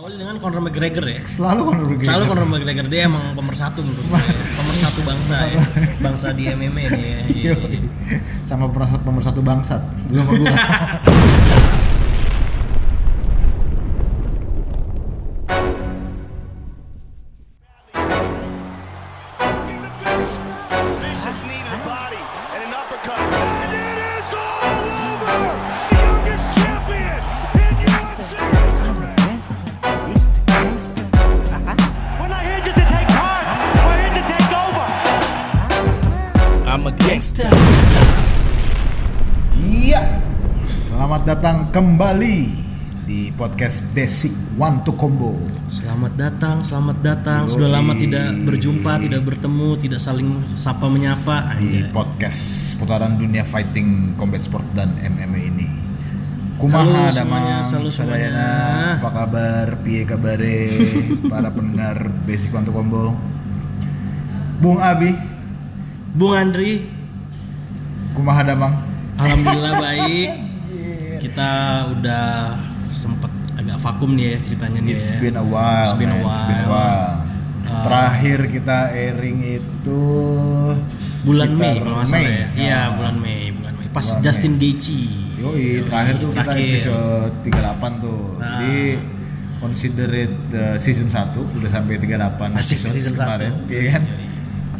[0.00, 1.20] Awali dengan Conor McGregor ya.
[1.28, 2.08] Selalu Conor McGregor.
[2.08, 4.20] Selalu Conor McGregor dia emang pemersatu menurut gue.
[4.64, 5.60] pemersatu bangsa ya.
[6.00, 7.04] Bangsa di MMA nih
[7.36, 7.52] ya.
[8.48, 9.84] Sama pemersatu, bangsat.
[10.08, 10.56] Lu sama gua.
[36.70, 37.50] I'm a gangster.
[39.58, 40.22] Iya.
[40.86, 42.46] Selamat datang kembali
[43.10, 45.34] di podcast Basic One to Combo.
[45.66, 47.50] Selamat datang, selamat datang.
[47.50, 47.58] Yoi.
[47.58, 51.58] Sudah lama tidak berjumpa, tidak bertemu, tidak saling sapa menyapa.
[51.58, 51.90] di Anjay.
[51.90, 55.66] podcast putaran dunia fighting, combat sport dan MMA ini.
[55.66, 59.02] Halo Kumaha semuanya, halo Sadayana, semuanya.
[59.02, 60.70] apa kabar, piye kabare,
[61.34, 63.18] para pendengar Basic One to Combo.
[64.62, 65.29] Bung Abi,
[66.10, 66.90] Bung Andri,
[68.12, 68.74] kumaha Damang?
[69.16, 70.30] alhamdulillah baik.
[71.20, 71.50] Kita
[71.92, 72.56] udah
[72.90, 74.92] sempet agak vakum nih ya ceritanya nih.
[74.96, 75.20] It's ya.
[75.20, 76.18] been a while, It's been a.
[76.18, 76.72] It's been a while.
[76.72, 77.14] while.
[77.70, 80.02] Uh, Terakhir kita airing itu
[81.22, 82.46] bulan Mei kalau salah ya.
[82.58, 82.86] Iya, Ah.
[82.96, 83.86] bulan Mei, bulan Mei.
[83.88, 84.60] Pas Bulan Justin Mei.
[84.66, 85.00] Gaethje.
[85.40, 86.74] Yoi, terakhir tuh kita Terakhir.
[86.74, 88.22] episode 38 tuh.
[88.34, 88.44] Nah.
[88.58, 88.76] Jadi
[89.56, 93.52] consider it uh, season 1 udah sampai 38 Asik, episode season kemarin.
[93.68, 94.02] Iya kan?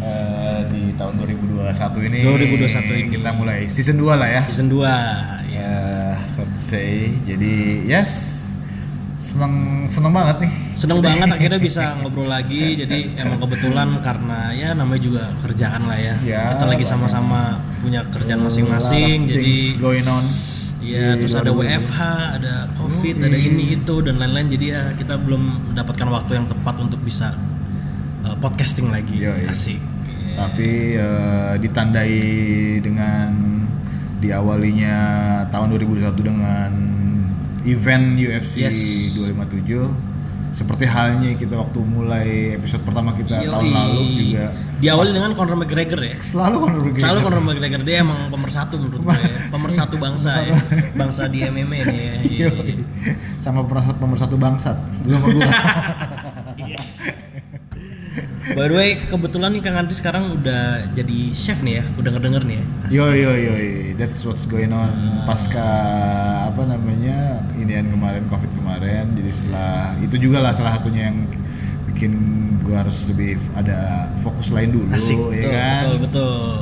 [0.01, 3.13] Eh, di tahun 2021 ini 2021 ini.
[3.21, 4.43] kita mulai season 2 lah ya.
[4.49, 4.81] Season 2.
[4.81, 5.61] Ya.
[5.61, 5.77] Ya,
[6.25, 7.13] so to say.
[7.29, 8.41] Jadi, yes.
[9.21, 10.53] Seneng seneng banget nih.
[10.73, 12.81] Seneng banget akhirnya bisa ngobrol lagi.
[12.81, 16.17] Jadi emang kebetulan karena ya namanya juga kerjaan lah ya.
[16.25, 19.29] Ya, Kita lagi sama-sama punya kerjaan masing-masing.
[19.29, 20.25] Jadi going on.
[20.81, 21.61] Iya, terus ada 2020.
[21.61, 22.01] WFH,
[22.41, 24.49] ada COVID, ada ini itu dan lain-lain.
[24.49, 27.37] Jadi ya kita belum mendapatkan waktu yang tepat untuk bisa
[28.25, 29.17] uh, podcasting lagi.
[29.21, 29.49] Yoi.
[29.49, 29.81] Asik.
[29.81, 30.35] Iya.
[30.37, 32.19] Tapi eh, ditandai
[32.81, 33.29] dengan
[34.21, 34.99] diawalinya
[35.49, 36.71] tahun 2021 dengan
[37.65, 39.17] event UFC Yes.
[39.17, 40.11] 257
[40.51, 43.51] seperti halnya kita waktu mulai episode pertama kita Yoi.
[43.55, 44.47] tahun lalu juga
[44.81, 46.17] Diawali dengan Conor McGregor ya.
[46.25, 47.05] selalu Conor McGregor.
[47.05, 49.29] Selalu Conor McGregor dia emang pemersatu menurut gue, ya.
[49.55, 50.57] pemersatu bangsa ya,
[50.97, 52.15] bangsa di MMA nih ya.
[52.25, 52.65] Iya, Yoi.
[52.65, 52.85] iya.
[53.45, 55.45] sama pemersatu, bangsat lu sama gua
[58.51, 62.43] By the way, kebetulan nih Kang Andri sekarang udah jadi chef nih ya, udah ngedenger
[62.43, 62.65] nih ya.
[62.91, 63.55] yo yo yo
[63.95, 65.23] that's what's going on Ah.
[65.29, 65.69] pasca
[66.51, 71.31] apa namanya inian kemarin covid kemarin jadi setelah itu juga lah salah satunya yang
[71.87, 72.13] bikin
[72.67, 76.55] gua harus lebih ada fokus lain dulu Asik, ya betul, kan betul, betul.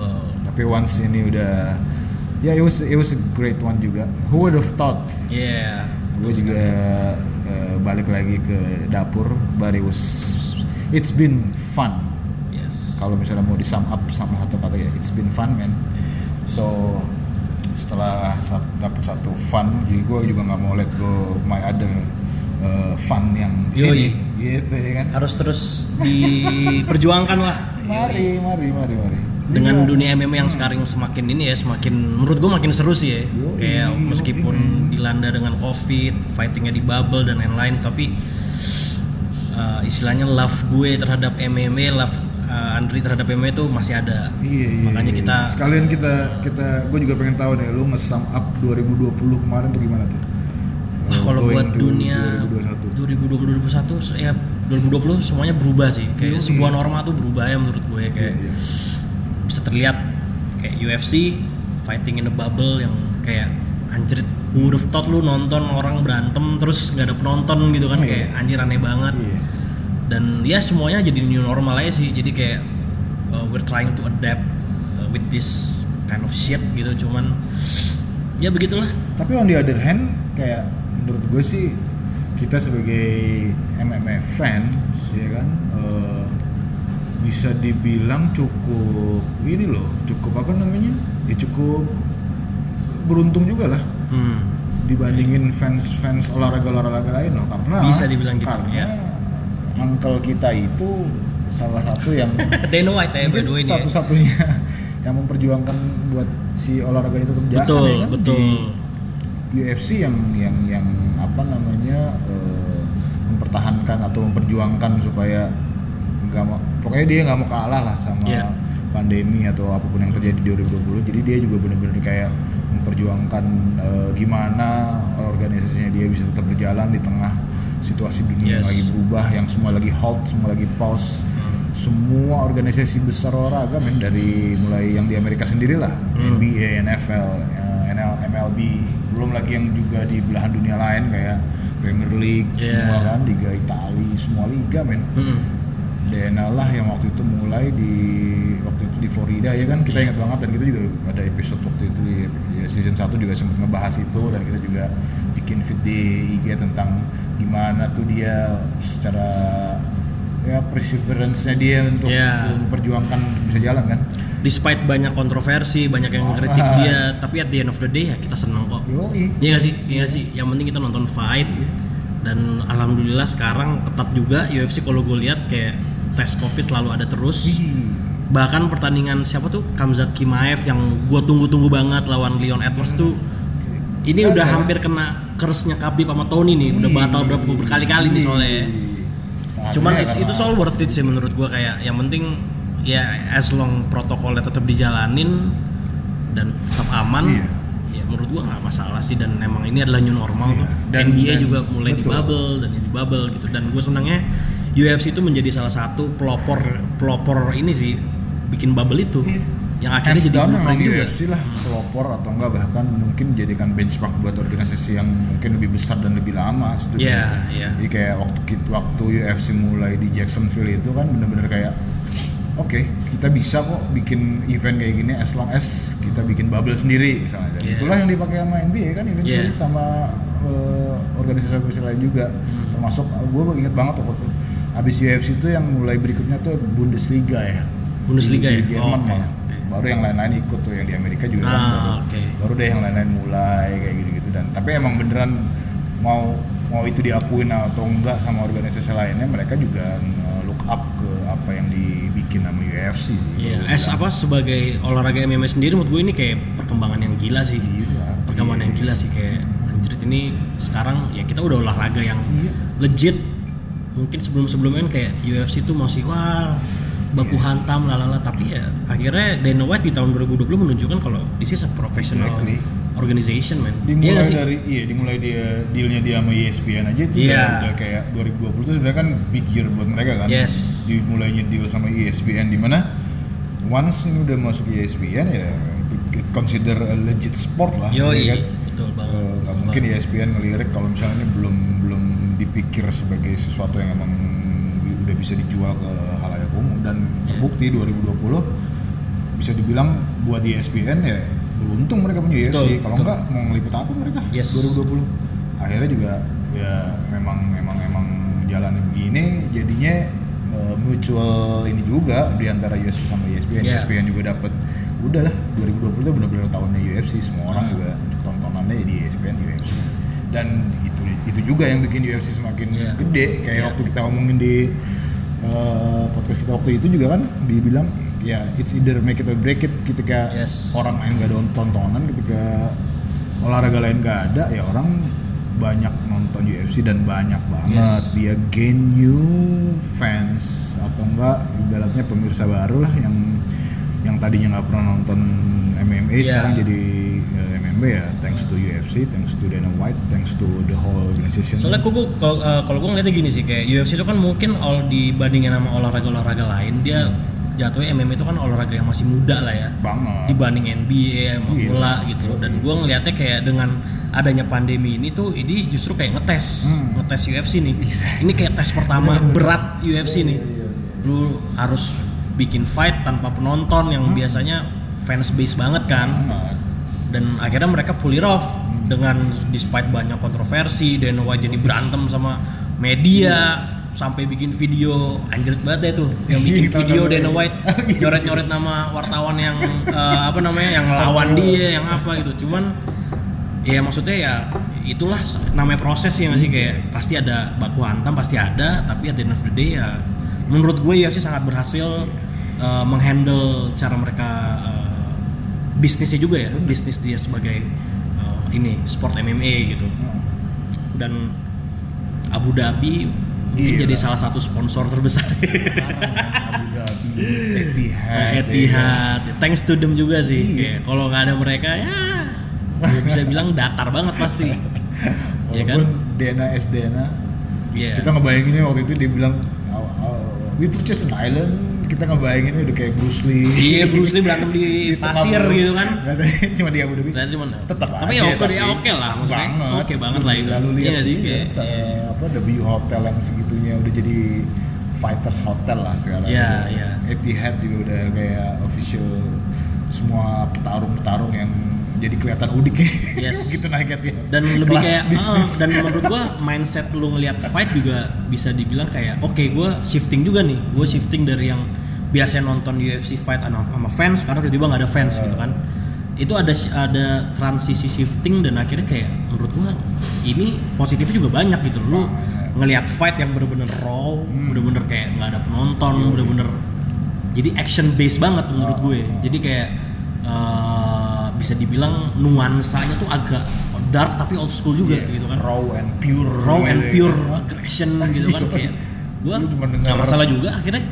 [0.44, 1.81] tapi once ini udah
[2.38, 5.00] ya it was it was a great one juga who would have thought
[5.32, 5.88] Yeah.
[6.19, 6.60] gue juga
[7.47, 8.59] eh, balik lagi ke
[8.91, 9.97] dapur but it was
[10.91, 11.93] it's been fun
[12.50, 12.99] Yes.
[12.99, 15.71] kalau misalnya mau di sum up sama satu kata ya it's been fun man
[16.43, 16.99] so
[17.62, 18.34] setelah
[18.77, 21.12] dapet satu fun jadi gue juga nggak mau let go
[21.44, 21.88] my other
[22.61, 24.06] uh, fun yang di sini
[24.37, 25.61] gitu ya kan Harus terus
[25.99, 27.56] diperjuangkan lah.
[27.91, 29.19] mari mari mari mari
[29.49, 29.87] Dengan Iya.
[29.88, 31.91] dunia MMA yang sekarang semakin ini ya, semakin
[32.21, 33.22] menurut gue makin seru sih ya.
[33.25, 34.56] Yoi, Kayak meskipun
[34.93, 38.12] dilanda dengan COVID, fightingnya di bubble dan lain-lain, tapi
[39.59, 42.15] uh, istilahnya love gue terhadap MMA, love
[42.47, 44.31] uh, Andri terhadap MMA itu masih ada.
[44.39, 45.19] Iya, iya, Makanya iya.
[45.21, 46.15] kita sekalian kita
[46.47, 50.21] kita gue juga pengen tahu nih lu nge-sum up 2020 kemarin tuh gimana tuh?
[51.09, 52.93] Wah, Uh, kalau buat dunia 2021.
[53.01, 54.33] 2020 2021 ya
[54.69, 56.05] 2020 semuanya berubah sih.
[56.21, 56.45] Kayak Yoi.
[56.45, 58.53] sebuah norma tuh berubah ya menurut gue kayak Iya, iya.
[59.49, 59.97] bisa terlihat
[60.61, 61.41] kayak UFC
[61.89, 62.93] fighting in a bubble yang
[63.25, 63.49] kayak
[63.88, 64.21] anjir
[64.53, 68.09] who would have thought lu nonton orang berantem terus nggak ada penonton gitu kan Iya.
[68.09, 69.15] kayak anjir aneh banget.
[69.16, 69.38] Iya.
[70.09, 72.09] Dan ya semuanya jadi new normal aja sih.
[72.12, 72.60] Jadi kayak
[73.32, 74.41] uh, we're trying to adapt
[74.97, 77.37] uh, with this kind of shit gitu cuman
[78.41, 78.88] ya begitulah.
[79.21, 80.69] Tapi on the other hand, kayak
[81.05, 81.65] menurut gue sih
[82.38, 86.25] kita sebagai MMA fans ya kan eh,
[87.26, 90.94] bisa dibilang cukup ini loh, cukup apa namanya?
[91.26, 91.84] Ya cukup
[93.08, 94.40] beruntung juga lah Hmm.
[94.84, 98.88] dibandingin fans-fans olahraga-olahraga lain loh karena Bisa dibilang gitu, karena ya.
[99.76, 100.88] uncle kita itu
[101.50, 102.32] salah satu yang
[102.88, 103.72] White ya by the nih ya.
[103.75, 104.37] satu-satunya
[105.05, 105.76] yang memperjuangkan
[106.08, 108.08] buat si olahraga itu tetap jalan Betul, ya kan?
[108.10, 108.37] betul.
[109.49, 112.81] Di UFC yang yang yang apa namanya eh,
[113.28, 115.49] mempertahankan atau memperjuangkan supaya
[116.26, 118.49] nggak mau pokoknya dia nggak mau kalah lah sama Iya.
[118.88, 122.31] pandemi atau apa pun yang terjadi di 2020 jadi dia juga benar-benar kayak
[122.70, 123.44] memperjuangkan
[123.76, 127.32] eh, gimana organisasinya dia bisa tetap berjalan di tengah
[127.81, 128.69] situasi dunia yang Yes.
[128.69, 131.23] lagi berubah yang semua lagi halt semua lagi pause
[131.70, 134.29] semua organisasi besar olahraga men dari
[134.59, 138.59] mulai yang di Amerika sendiri lah NBA NFL eh, NL, MLB
[139.11, 141.38] belum lagi yang juga di belahan dunia lain kayak
[141.79, 142.82] Premier League Yeah.
[142.82, 145.38] semua kan Liga Italia semua liga men Mm-mm.
[146.08, 147.93] DNA lah yang waktu itu mulai di
[148.64, 150.81] waktu itu di Florida ya kan kita ingat banget dan kita juga
[151.12, 152.16] ada episode waktu itu di
[152.58, 154.84] ya, season 1 juga sempat ngebahas itu dan kita juga
[155.37, 156.00] bikin feed di
[156.40, 157.05] IG tentang
[157.38, 159.28] gimana tuh dia secara
[160.49, 162.56] ya perseverance-nya dia untuk, Yeah.
[162.56, 163.20] memperjuangkan
[163.52, 164.00] bisa jalan kan
[164.38, 166.46] Despite banyak kontroversi, banyak yang Banget.
[166.46, 168.87] kritik dia, tapi at the end of the day ya kita seneng kok.
[168.87, 169.72] yoi Iya gak sih?
[169.90, 170.25] Iya gak sih?
[170.31, 171.50] Yang penting kita nonton fight
[172.22, 175.75] dan alhamdulillah sekarang ketat juga UFC kalau gue lihat kayak
[176.19, 177.47] tes covid selalu ada terus.
[177.47, 177.87] Ih,
[178.29, 180.76] Bahkan pertandingan siapa tuh Kamzat Kimaev yang
[181.06, 183.17] gue tunggu-tunggu banget lawan Leon Edwards tuh
[184.05, 184.35] ini Gagal.
[184.35, 185.06] udah hampir kena
[185.37, 188.50] kersnya Khabib sama Tony nih, udah batal berapa berkali-kali nih soalnya.
[188.50, 188.65] ya.
[189.70, 192.37] Cuman ya, it's, itu soal worth it sih menurut gua kayak yang penting
[192.82, 193.00] ya
[193.31, 195.53] as long protokolnya tetap dijalanin
[196.31, 197.44] dan tetap aman Iya.
[197.94, 200.59] ya menurut gua nggak masalah sih dan emang ini adalah new normal Iya.
[200.59, 200.69] tuh.
[200.88, 202.12] Dan- NBA dan- juga mulai di betul.
[202.12, 204.19] bubble dan di bubble gitu dan gue senangnya
[204.79, 206.61] UFC itu menjadi salah satu pelopor
[206.97, 207.99] pelopor ini sih
[208.49, 209.43] bikin bubble itu Iya.
[209.79, 214.15] yang akhirnya Hands jadi blueprint juga UFC lah pelopor atau enggak bahkan mungkin jadikan benchmark
[214.19, 216.99] buat organisasi yang mungkin lebih besar dan lebih lama gitu.
[216.99, 217.69] Iya, iya.
[217.79, 221.73] Jadi kayak waktu waktu UFC mulai di Jacksonville itu kan bener-bener kayak
[222.57, 227.23] oke kita bisa kok bikin event kayak gini as long as kita bikin bubble sendiri
[227.23, 227.55] misalnya.
[227.55, 227.75] Dan Iya.
[227.79, 229.43] itulah yang dipakai sama NBA kan event Iya.
[229.55, 229.85] sama
[230.41, 232.27] eh, organisasi-organisasi lain juga.
[232.31, 232.71] Hmm.
[232.71, 234.27] Termasuk gue inget banget waktu
[234.79, 237.63] abis UFC itu yang mulai berikutnya tuh Bundesliga ya.
[238.07, 238.61] Bundesliga Di- ya?
[238.63, 239.11] di Jerman Oh, oke.
[239.11, 239.31] malah
[239.69, 242.21] baru yang lain-lain ikut tuh yang di Amerika juga kan Ah, baru, oke.
[242.41, 245.31] baru deh yang lain-lain mulai kayak gitu-gitu dan tapi emang beneran
[245.99, 246.39] mau
[246.69, 250.01] mau itu diakuin atau enggak sama organisasi lainnya mereka juga
[250.45, 253.93] look up ke apa yang dibikin sama UFC sih Iya, bilang.
[253.93, 257.61] apa sebagai olahraga MMA sendiri menurut gue ini kayak perkembangan yang gila sih.
[257.61, 258.09] Gila.
[258.25, 258.65] Perkembangan Iya.
[258.65, 259.39] yang gila sih kayak
[259.69, 260.21] anjir ini
[260.59, 262.53] sekarang ya kita udah olahraga yang Iya.
[262.81, 263.17] legit.
[263.99, 266.55] Mungkin sebelum-sebelumnya kan kayak UFC tuh masih wah
[267.09, 267.45] baku Iya.
[267.50, 271.71] hantam lalala tapi ya akhirnya Dana White di tahun 2020 menunjukkan kalau this is a
[271.73, 272.61] professional Exactly.
[272.95, 273.73] organization man.
[273.83, 274.35] Dimulai sih?
[274.35, 277.33] dari iya dimulai dia dealnya dia sama ESPN aja itu Iya.
[277.33, 280.85] udah, udah kayak 2020 itu sebenarnya kan big year buat mereka kan Yes.
[280.85, 282.79] dimulainya deal sama ESPN di mana
[283.67, 285.49] once ini udah masuk ESPN ya
[285.89, 288.41] it, it consider a legit sport lah Yoi, ya kan?
[288.69, 289.17] betul banget.
[289.17, 289.97] Nggak betul mungkin banget.
[289.97, 292.03] ESPN ngelirik kalau misalnya ini belum belum
[292.38, 294.12] dipikir sebagai sesuatu yang emang
[295.02, 296.96] udah bisa dijual ke halayak umum dan
[297.26, 298.14] terbukti 2020
[299.38, 301.19] bisa dibilang buat E ESPN ya
[301.58, 304.20] beruntung mereka punya UFC Betul, kalau enggak mau ngeliput apa mereka?
[304.31, 304.55] Yes.
[304.55, 305.02] 2020
[305.58, 306.12] akhirnya juga
[306.55, 306.75] ya
[307.08, 308.05] memang memang memang
[308.46, 309.94] jalannya begini jadinya
[310.49, 313.82] eh, mutual ini juga di antara UFC sama E ESPN Yeah.
[313.82, 314.52] ESPN juga dapat
[314.99, 317.70] udahlah 2020 itu benar-benar tahunnya UFC semua orang Ah.
[317.70, 317.88] juga
[318.23, 319.70] tontonannya di E ESPN UFC
[320.29, 320.47] dan
[320.83, 322.95] itu itu juga yang bikin UFC semakin Yeah.
[322.97, 323.67] gede kayak Yeah.
[323.71, 324.55] waktu kita ngomongin di
[325.39, 327.87] eh, podcast kita waktu itu juga kan dibilang
[328.21, 330.75] ya it's either make it or break it ketika Yes.
[330.75, 332.43] orang lain gak ada tontonan ketika
[333.41, 335.07] olahraga lain gak ada ya orang
[335.59, 338.15] banyak nonton UFC dan banyak banget Yes.
[338.15, 339.23] dia gain new
[339.97, 343.15] fans atau enggak ibaratnya pemirsa baru lah yang
[344.03, 345.19] yang tadinya nggak pernah nonton
[345.79, 346.27] MMA Yeah.
[346.27, 346.81] sekarang jadi
[348.39, 351.59] thanks to UFC thanks to Dana White thanks to the whole organization.
[351.59, 354.87] Soalnya gue kalau eh, kalau gue ngeliatnya gini sih kayak UFC itu kan mungkin all
[354.87, 357.11] dibandingin sama olahraga-olahraga lain dia
[357.59, 359.69] jatuhnya MMA itu kan olahraga yang masih muda lah ya.
[359.83, 360.31] Banget.
[360.31, 361.67] Dibanding NBA sama Iya.
[361.67, 362.23] bola gitu.
[362.31, 362.39] Loh.
[362.39, 363.69] dan gue ngeliatnya kayak dengan
[364.15, 367.03] adanya pandemi ini tuh ini justru kayak ngetes Hmm.
[367.03, 367.75] ngetes UFC nih.
[368.23, 370.39] Ini kayak tes pertama berat UFC nih.
[370.39, 370.67] Iya,
[371.03, 371.91] lu harus
[372.39, 374.63] bikin fight tanpa penonton yang biasanya
[375.03, 376.09] fans base banget kan.
[376.31, 376.68] Banget
[377.08, 378.44] dan akhirnya mereka pull it off
[378.88, 379.20] dengan
[379.53, 382.41] despite banyak kontroversi Dana White jadi berantem sama
[382.81, 383.65] media
[383.98, 387.12] sampai bikin video anjir banget deh tuh yang bikin Iya, video tahu.
[387.12, 387.56] Dana White
[388.00, 389.58] nyoret-nyoret nama wartawan yang
[389.91, 392.46] eh, apa namanya yang lawan dia yang apa gitu.
[392.46, 392.70] Cuman
[393.67, 394.34] ya maksudnya ya
[394.86, 395.19] itulah
[395.53, 399.34] namanya proses ya masih kayak pasti ada baku hantam pasti ada tapi at the end
[399.34, 400.00] of the day ya
[400.48, 402.06] menurut gue UFC sangat berhasil
[402.62, 404.29] eh, menghandle cara mereka
[404.62, 404.78] eh,
[405.79, 409.87] bisnisnya juga ya bisnis dia sebagai eh, ini sport MMA gitu.
[410.99, 411.31] Dan
[412.29, 413.06] Abu Dhabi
[413.49, 413.89] mungkin Iya.
[413.89, 415.25] jadi salah satu sponsor terbesar.
[415.25, 417.11] Abu Dhabi
[417.58, 419.20] Etihad Etihad.
[419.39, 420.43] thanks to them juga sih.
[420.58, 420.75] Iya.
[420.82, 421.94] Kalau nggak ada mereka ya
[423.03, 424.49] bisa bilang datar banget pasti.
[425.49, 425.81] Ya kan?
[425.81, 427.08] Walaupun Dena S Dena.
[427.73, 428.05] Iya.
[428.05, 429.39] kita ngebayanginnya waktu itu dia bilang
[429.73, 430.20] "Oh, oh,
[430.61, 431.56] we purchase an island
[431.89, 434.61] kita ngebayanginnya udah kayak Bruce Lee Iya Bruce Lee berantem di,
[434.93, 435.89] Di pasir gitu kan.
[436.05, 439.49] Katanya cuma di Abu Dhabi Ternyata cuman tetap tapi ya oke ya oke lah maksudnya.
[439.49, 439.73] banget.
[439.81, 440.49] Oke banget lah itu.
[440.53, 441.87] lalu Iya lihat nggak sih iya, kayak iya.
[442.13, 444.17] apa W Hotel yang segitunya udah jadi
[444.99, 446.89] fighters hotel lah sekarang Iya, iya.
[447.09, 449.07] Etihad juga udah kayak official
[449.89, 451.53] semua petarung-petarung yang
[451.98, 452.74] jadi kelihatan udik.
[452.78, 452.88] Ya
[453.28, 453.50] Yes.
[453.50, 455.48] gitu naik Etihad dan lebih Kelas kayak bisnis.
[455.50, 460.22] ah, dan menurut gua mindset lu ngelihat fight juga bisa dibilang kayak oke gua shifting
[460.22, 460.58] juga nih.
[460.72, 461.67] Gua shifting dari yang
[462.08, 465.50] biasanya nonton UFC fight sama, fans sekarang tiba-tiba nggak ada fans gitu kan.
[466.19, 469.70] Itu ada ada transisi shifting dan akhirnya kayak menurut gua
[470.22, 471.82] ini positifnya juga banyak gitu.
[471.84, 472.08] Lu
[472.58, 476.48] ngelihat fight yang bener-bener raw bener-bener kayak nggak ada penonton bener-bener
[477.38, 478.98] jadi action based banget menurut gue.
[479.22, 479.69] Jadi kayak
[480.26, 480.78] eh,
[481.39, 483.47] bisa dibilang nuansanya tuh agak
[483.89, 487.17] dark tapi old school juga Iya, gitu kan raw and pure raw and gitu pure
[487.17, 487.39] ya.
[487.39, 488.73] aggression gitu kan kayak
[489.25, 489.35] gue
[489.81, 490.85] nggak masalah juga akhirnya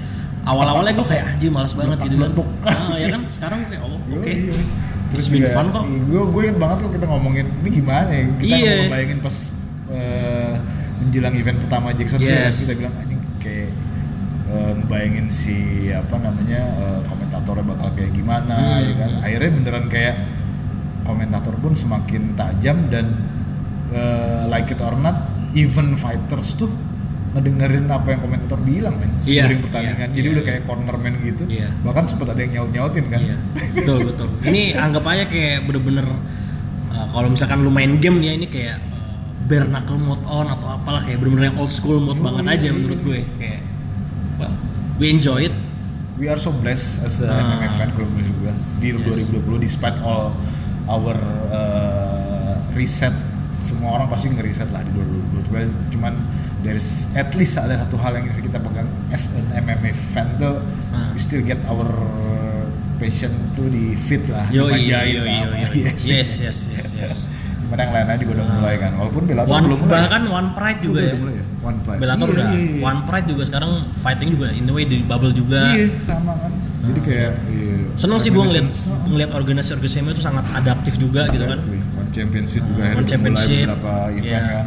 [0.43, 2.31] awal-awalnya gue kayak anjir malas banget gitu kan
[2.65, 4.63] ah, ya kan sekarang kayak oh oke Iya, iya.
[5.13, 8.25] it's been fun kok Gue gue inget banget kok kita ngomongin ini gimana ya.
[8.33, 8.75] Kita Iya.
[8.85, 9.37] ngebayangin pas
[9.89, 10.53] eh,
[10.99, 12.57] menjelang event pertama Jackson tuh Yes.
[12.63, 13.71] kita bilang anjing kayak
[14.47, 15.57] eh, ngebayangin si
[15.91, 18.83] apa namanya eh, komentatornya bakal kayak gimana Hmm.
[18.83, 19.11] ya kan.
[19.21, 20.15] Akhirnya beneran kayak
[21.07, 23.07] komentator pun semakin tajam dan
[23.91, 25.15] eh, like it or not
[25.55, 26.69] even fighters tuh
[27.33, 30.09] ngedengerin apa yang komentator bilang men Iya, sebelum pertandingan.
[30.09, 30.51] iya, Jadi iya, udah iya.
[30.51, 31.45] kayak cornerman gitu.
[31.47, 31.69] Iya.
[31.81, 33.21] Bahkan sempat ada yang nyaut-nyautin kan.
[33.21, 33.37] Iya,
[33.73, 34.29] betul betul.
[34.41, 36.07] Ini anggap aja kayak bener-bener
[36.91, 39.13] uh, kalau misalkan lu main game ya ini kayak uh,
[39.45, 43.01] bare knuckle mode on atau apalah kayak bener-bener yang old school mode banget aja menurut
[43.01, 43.61] gue kayak
[44.41, 44.53] well,
[44.97, 45.53] we enjoy it.
[46.17, 47.61] We are so blessed as a Ah.
[47.61, 49.29] MMA fan kalau menurut gue di Yes.
[49.29, 50.33] 2020 despite all
[50.87, 51.17] our
[51.51, 53.13] uh, reset
[53.61, 56.15] semua orang pasti ngeriset lah di 2020 Cuman- cuman
[56.61, 61.13] there's at least ada satu hal yang kita pegang as an MMA fan tuh Ah.
[61.13, 61.85] we still get our
[62.97, 65.23] passion tuh di fit lah Yo yo yo.
[65.69, 66.05] UFC.
[66.09, 67.15] Yes yes yes yes.
[67.59, 70.81] Gimana yang lainnya juga udah mulai kan walaupun Bellator One, belum mulai bahkan One Pride
[70.81, 71.17] juga Udah ya.
[71.19, 71.45] mulai ya?
[71.61, 72.47] One Pride Bellator Iya, udah.
[72.49, 72.81] iya, iya.
[72.81, 75.61] One Pride juga sekarang fighting juga in the way di bubble juga.
[75.69, 76.53] iya sama kan
[76.87, 77.66] jadi kayak iya,
[77.97, 78.69] Seneng sih gue ngeliat
[79.09, 81.59] ngeliat organisasi-organisasi itu sangat adaptif juga gitu kan.
[81.65, 81.81] Exactly.
[81.97, 84.41] One Championship juga One akhirnya udah Championship, beberapa event iya.
[84.45, 84.67] kan.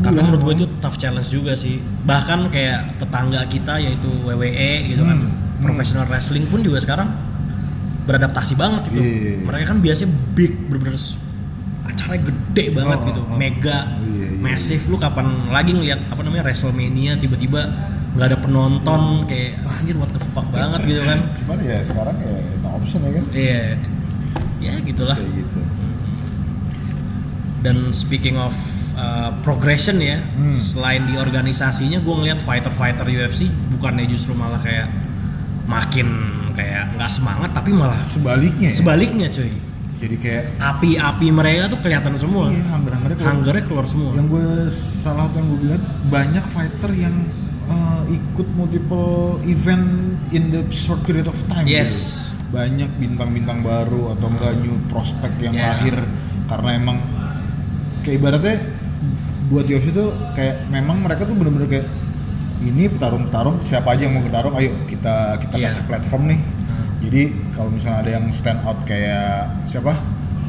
[0.00, 1.76] Karena menurut gue itu tough challenge juga sih.
[1.80, 7.08] Bahkan kayak tetangga kita yaitu WWE gitu kan, Hmm, professional wrestling pun juga sekarang
[8.08, 9.02] beradaptasi banget gitu.
[9.04, 9.34] Iya.
[9.44, 10.96] Mereka kan biasanya big bener-bener
[11.84, 13.36] acaranya gede banget Oh, gitu, oh, oh.
[13.36, 14.40] mega, Iya, iya.
[14.40, 14.82] massive.
[14.88, 17.60] Lu kapan lagi ngeliat apa namanya Wrestlemania tiba-tiba
[18.10, 21.18] nggak ada penonton kayak anjir what the fuck banget gitu kan.
[21.38, 23.24] Cuman ya sekarang ya no option ya kan.
[23.30, 23.62] Iya.
[24.60, 25.16] Ya gitulah.
[25.16, 25.60] Kayak gitu.
[27.60, 28.56] Dan speaking of
[28.96, 30.56] uh, progression ya, Hmm.
[30.56, 34.88] selain di organisasinya, gue ngeliat fighter-fighter UFC bukannya justru malah kayak
[35.64, 36.08] makin
[36.56, 38.76] kayak nggak semangat, tapi malah Sebaliknya ya.
[38.76, 39.52] sebaliknya cuy.
[40.00, 42.48] Jadi kayak Api-api mereka tuh kelihatan semua.
[42.48, 43.60] iya hanger-hangernya keluar.
[43.60, 44.10] Keluar semua.
[44.16, 47.14] Yang gue salah satu yang gue bilang banyak fighter yang
[47.68, 49.86] uh, ikut multiple event
[50.30, 51.64] in the short period of time.
[51.64, 51.90] Yes.
[52.34, 52.50] gitu.
[52.50, 55.70] Banyak bintang-bintang baru atau enggak new prospect yang Yeah.
[55.70, 55.96] lahir
[56.50, 56.98] karena emang
[58.02, 58.56] kayak ibaratnya
[59.46, 61.86] buat UFC tuh kayak memang mereka tuh bener-bener kayak
[62.60, 65.70] ini petarung-petarung siapa aja yang mau bertarung ayo kita kita Yeah.
[65.70, 66.40] kasih platform nih
[67.00, 67.22] jadi
[67.54, 69.94] kalau misalnya ada yang stand out kayak siapa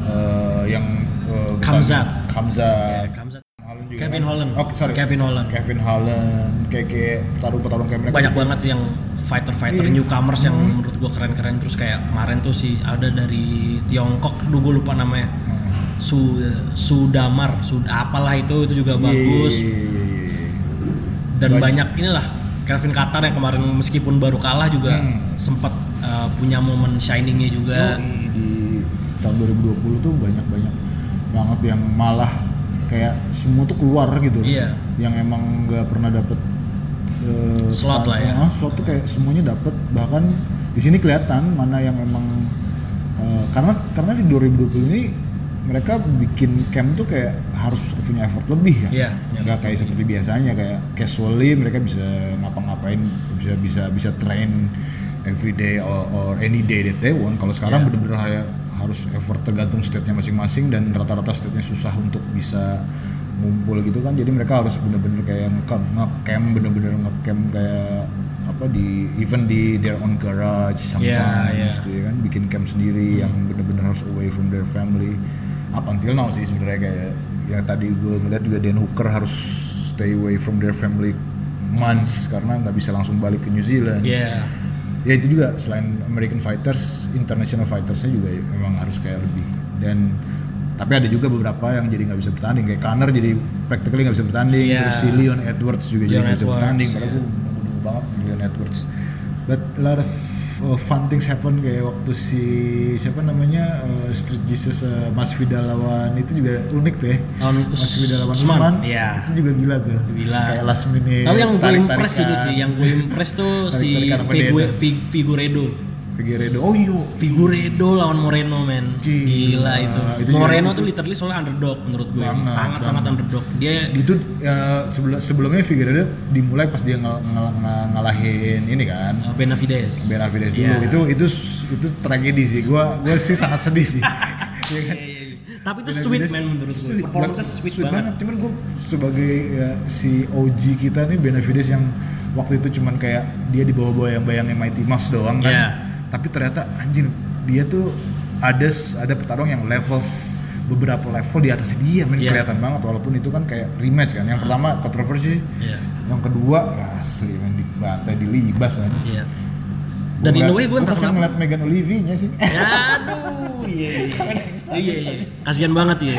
[0.02, 0.82] Eh, yang
[1.30, 2.26] uh, Kamzat.
[2.26, 3.41] Kamzat Ya, Kamzat.
[3.92, 4.28] Juga Kevin kan?
[4.28, 4.50] Holland.
[4.56, 4.92] Oh, sorry.
[4.92, 5.48] Kevin Holland.
[5.48, 8.82] Kevin Holland kayak kayak petarung-petarung kayak mereka Banyak banget sih yang
[9.14, 9.92] fighter-fighter Iya.
[9.92, 10.68] newcomers yang Hmm.
[10.74, 13.44] menurut gue keren-keren terus kayak kemarin tuh sih ada dari
[13.84, 15.28] Tiongkok, duh gue lupa namanya.
[15.28, 16.00] Hmm.
[16.00, 16.40] Su
[16.72, 19.54] Sudamar, Sud apalah itu itu juga bagus.
[19.54, 20.48] Iya, iya, iya,
[21.38, 21.62] dan Banyak.
[21.62, 22.26] banyak, inilah
[22.62, 25.36] Kelvin Qatar yang kemarin meskipun baru kalah juga Hmm.
[25.36, 25.70] sempat
[26.00, 28.48] uh, punya momen shiningnya juga Yoi, di
[29.18, 30.74] tahun 2020 tuh banyak-banyak
[31.30, 32.30] banget yang malah
[32.92, 34.76] kayak semua tuh keluar gitu Iya.
[34.96, 36.36] yang emang nggak pernah dapet
[37.22, 38.32] eh, Slot lah ya.
[38.36, 40.28] ah, slot tuh kayak semuanya dapet bahkan
[40.72, 42.24] di sini kelihatan mana yang emang
[43.16, 45.02] eh, karena karena di 2020 ini
[45.62, 49.10] mereka bikin camp tuh kayak harus punya effort lebih ya iya.
[49.32, 52.02] nggak kayak seperti biasanya kayak casually mereka bisa
[52.36, 52.98] ngapa-ngapain
[53.38, 54.66] bisa bisa bisa train
[55.22, 57.86] every day or, or any day that they want kalau sekarang Iya.
[57.88, 58.46] bener-bener kayak
[58.82, 62.82] harus effort tergantung state-nya masing-masing dan rata-rata state-nya susah untuk bisa
[63.38, 68.06] ngumpul gitu kan jadi mereka harus bener-bener kayak nge- nge-camp bener-bener nge-camp kayak
[68.42, 68.86] apa di
[69.16, 71.70] even di their own garage sometimes Iya, iya.
[71.72, 75.14] gitu ya kan bikin camp sendiri yang bener-bener harus away from their family
[75.72, 77.10] up until now sih sebenarnya kayak
[77.48, 79.32] yang tadi gue ngeliat juga Dan Hooker harus
[79.88, 81.10] stay away from their family
[81.68, 84.04] months karena nggak bisa langsung balik ke New Zealand.
[84.04, 84.44] Iya.
[85.02, 89.46] Ya itu juga selain American fighters, international fightersnya juga memang harus kayak lebih.
[89.82, 90.14] Dan
[90.78, 92.64] tapi ada juga beberapa yang jadi nggak bisa bertanding.
[92.70, 93.30] Kayak Conor jadi
[93.66, 94.78] practically nggak bisa bertanding Iya.
[94.86, 96.88] terus si Leon Edwards juga jadi Leon nggak bisa bertanding.
[96.94, 98.78] Padahal gue nunggu banget Leon Edwards.
[99.42, 100.08] But a lot of
[100.64, 102.42] uh, fun things happen kayak waktu si
[102.98, 107.54] siapa namanya uh, Street Jesus uh, Mas Vidal lawan itu juga unik tuh ya Lawan
[107.68, 109.08] Mas Vidal lawan Usman, Usman iya.
[109.26, 110.42] itu juga gila tuh Gila.
[110.54, 114.10] kayak last minute Tapi yang gue impress ini sih, yang gue impress tuh si
[115.12, 115.91] Figueredo.
[116.22, 119.26] Figueredo oh iya Figueredo lawan Moreno men Gila.
[119.26, 120.00] Gila, itu.
[120.22, 120.78] Itu Moreno itu.
[120.78, 124.54] tuh literally soalnya underdog menurut gue Banget, Sangat-sangat underdog Dia itu ya,
[124.88, 130.50] sebelum sebelumnya Figueredo dimulai pas dia ngel- ngel- ngel- ngalahin ini kan uh, Benavides Benavides
[130.52, 130.86] dulu Iya.
[130.86, 131.26] itu itu
[131.72, 134.02] itu tragedi sih gua gua sih sangat sedih sih
[134.64, 134.94] Iya kan?
[134.94, 135.20] Iya, iya.
[135.60, 137.02] Tapi itu sweet man menurut gue sweet.
[137.04, 138.14] Performance sweet, banget.
[138.16, 138.50] cuman gua
[138.80, 141.82] sebagai ya, si OG kita nih Benavides yang
[142.32, 145.68] waktu itu cuman kayak dia di bawah-bawah yang bayangin Mighty Mouse doang kan Iya.
[146.12, 147.08] Tapi ternyata anjing
[147.42, 147.88] dia tuh
[148.38, 148.68] ada
[149.00, 152.30] ada petarung yang levels beberapa level di atas dia men Iya.
[152.30, 155.80] kelihatan banget walaupun itu kan kayak rematch kan yang pertama kontroversi Iya.
[156.06, 156.58] yang kedua
[156.96, 159.24] asli men dibantai dilibas kan Iya.
[160.22, 162.62] Dan in a way gue entah kesel kenapa ngeliat Megan Olivier-nya sih Ya,
[162.94, 164.06] aduh, iya, iya,
[164.78, 166.16] iya, iya, kasihan banget ya.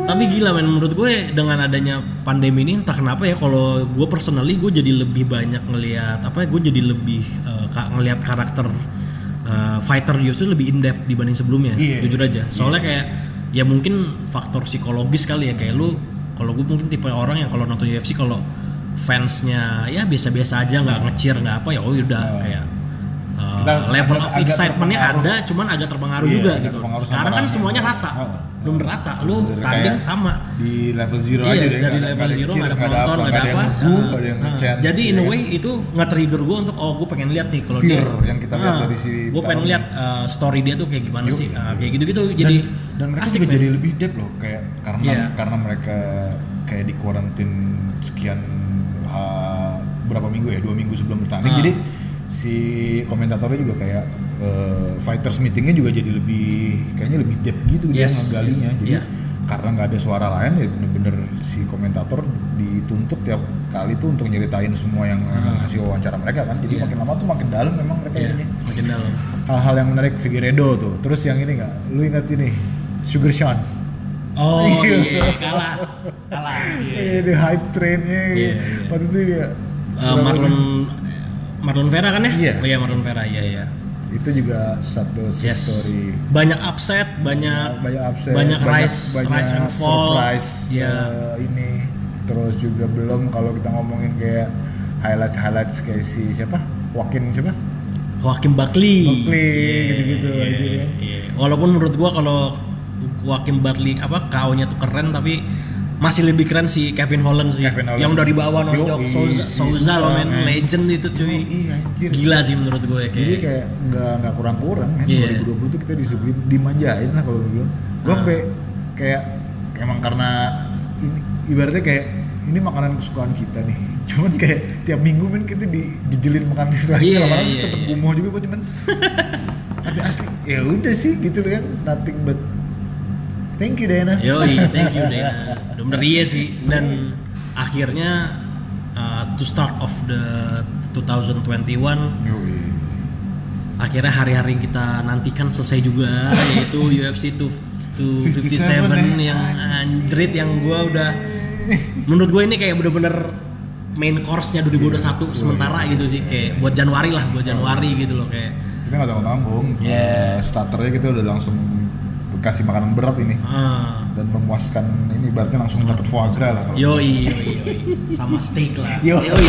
[0.00, 4.56] Tapi gila men, menurut gue dengan adanya pandemi ini entah kenapa ya kalau gue personally
[4.56, 8.66] gue jadi lebih banyak ngelihat apa ya gue jadi lebih eh, ka- ngelihat karakter
[9.46, 11.74] eh, fighter justru lebih in depth dibanding sebelumnya.
[11.76, 12.04] Iya.
[12.04, 12.42] Jujur aja.
[12.50, 13.04] Soalnya kayak
[13.50, 15.96] ya mungkin faktor psikologis kali ya kayak lu
[16.34, 18.40] kalau gue mungkin tipe orang yang kalau nonton UFC kalau
[18.96, 22.64] fansnya ya biasa-biasa aja nggak ngecir nggak apa ya oh udah kayak
[23.36, 26.74] uh, Kita level agak- of excitementnya ada cuman agak terpengaruh Iya, juga agak gitu.
[26.74, 28.12] terpengaruh sekarang kan semuanya rata.
[28.18, 28.30] Oh.
[28.60, 30.52] belum rata lu tanding sama.
[30.60, 32.90] di level zero iya aja deh dari nggak level nggak ada zero nggak ada nggak
[32.92, 33.56] penonton nggak ada apa.
[33.56, 34.44] Ah, nggak ada yang ah.
[34.44, 35.30] ngechat jadi in ya a kan?
[35.32, 38.76] way itu nge-trigger gue untuk oh gue pengen lihat nih kalau dia yang kita lihat
[38.82, 42.20] dari si gue pengen lihat uh, story dia tuh kayak gimana sih Ah, kayak gitu-gitu.
[42.26, 42.56] Dan, jadi
[43.00, 45.22] dan mereka asik jadi lebih depth loh kayak karena Iya.
[45.32, 45.96] karena mereka
[46.62, 47.50] kayak di kuarantin
[47.98, 48.40] sekian
[49.10, 51.58] ha- berapa minggu ya dua minggu sebelum bertanding Ah.
[51.58, 51.72] jadi
[52.26, 52.54] si
[53.04, 54.04] komentatornya juga kayak
[54.38, 56.48] eh, fighters meetingnya juga jadi lebih
[56.94, 58.78] kayaknya lebih depth gitu dia Yes, ngeggalinya yes.
[58.78, 59.02] jadi Iya.
[59.44, 62.22] karena nggak ada suara lain ya bener-bener si komentator
[62.54, 66.76] dituntut tiap kali tuh untuk nyeritain semua yang emang hasil wawancara mereka kan jadi Ah.
[66.76, 66.84] Iya.
[66.86, 69.10] makin lama tuh makin dalam memang mereka Iya, ininya makin dalam
[69.44, 72.48] hal-hal yang menarik Figueredo tuh terus yang ini nggak lu ingat ini
[73.02, 73.58] Sugar Sean
[74.40, 74.96] oh Iya.
[74.98, 75.72] iya kalah
[76.26, 76.96] kalah iya.
[76.98, 78.54] Iya, di hype trainnya Iya, iya.
[78.88, 79.46] waktu itu ya
[80.00, 80.56] Uh, Marlon
[81.60, 82.32] Marlon Vera kan ya?
[82.32, 82.52] Iya.
[82.56, 83.64] Oh iya Marlon Vera, iya iya.
[84.10, 85.60] itu juga satu Yes.
[85.60, 90.16] story Banyak upset, banyak banyak upset banyak rise, banyak rise and fall.
[90.16, 90.88] surprise Iya.
[90.88, 91.68] eh, ini
[92.24, 94.48] terus juga belum kalau kita ngomongin kayak
[94.98, 96.56] highlights highlights kayak si siapa
[96.90, 97.52] Joaquin siapa
[98.18, 99.04] Joaquin Buckley.
[99.04, 100.88] Buckley, Iya, gitu-gitu iya, aja kan.
[100.98, 101.20] iya.
[101.34, 102.38] Walaupun menurut gua kalau
[103.20, 105.44] Joaquin Buckley apa KO-nya tuh keren tapi
[105.96, 107.60] masih lebih keren si Kevin Holland sih.
[107.62, 108.00] Kevin Holland.
[108.00, 111.36] Yang dari bawah nonjok Souza, Souza loh men, legend itu cuy.
[111.44, 113.38] iya Gila sih menurut gue jadi kayak.
[113.38, 115.44] kayak nggak nggak kurang-kurang kan Iya.
[115.44, 117.68] 2020 tuh kita disuguhin dimanjain lah kalau bilang
[118.00, 118.16] gue Ah.
[118.16, 118.38] sampai
[118.94, 119.22] kayak
[119.76, 120.28] emang karena
[120.98, 122.04] ini ibaratnya kayak
[122.42, 123.76] ini makanan kesukaan kita nih
[124.08, 127.76] cuman kayak tiap minggu men kita di, dijelin makanan kesukaan Iya, kita lama-lama iya, sempet
[127.78, 127.86] iya.
[127.86, 128.60] gumoh juga gue cuman
[129.84, 132.40] tapi asli ya udah sih gitu kan nothing but
[133.60, 135.32] thank you Dana Yoi, thank you Dena.
[135.76, 136.56] Udah bener iya sih.
[136.64, 137.12] Dan
[137.52, 138.40] akhirnya
[138.96, 140.20] uh, to start of the
[140.90, 141.46] 2021
[142.26, 142.56] Yoi.
[143.78, 149.32] akhirnya hari-hari kita nantikan selesai juga yaitu UFC 257 57 ya.
[149.32, 149.40] yang
[149.86, 151.10] anjrit yang gua udah
[152.04, 153.14] menurut gue ini kayak bener-bener
[153.94, 155.00] main course-nya 2021
[155.32, 158.52] sementara gitu sih kayak buat Januari lah buat Januari gitu loh kayak
[158.84, 160.40] kita nggak tanggung tanggung Iya.
[160.42, 161.56] starternya kita udah langsung
[162.40, 166.76] kasih makanan berat ini ah, dan memuaskan ini berarti langsung dapat foie gras lah kalau
[166.80, 167.76] yoi, yoi, yoi.
[168.16, 169.20] sama steak lah Yo.
[169.20, 169.48] yoi.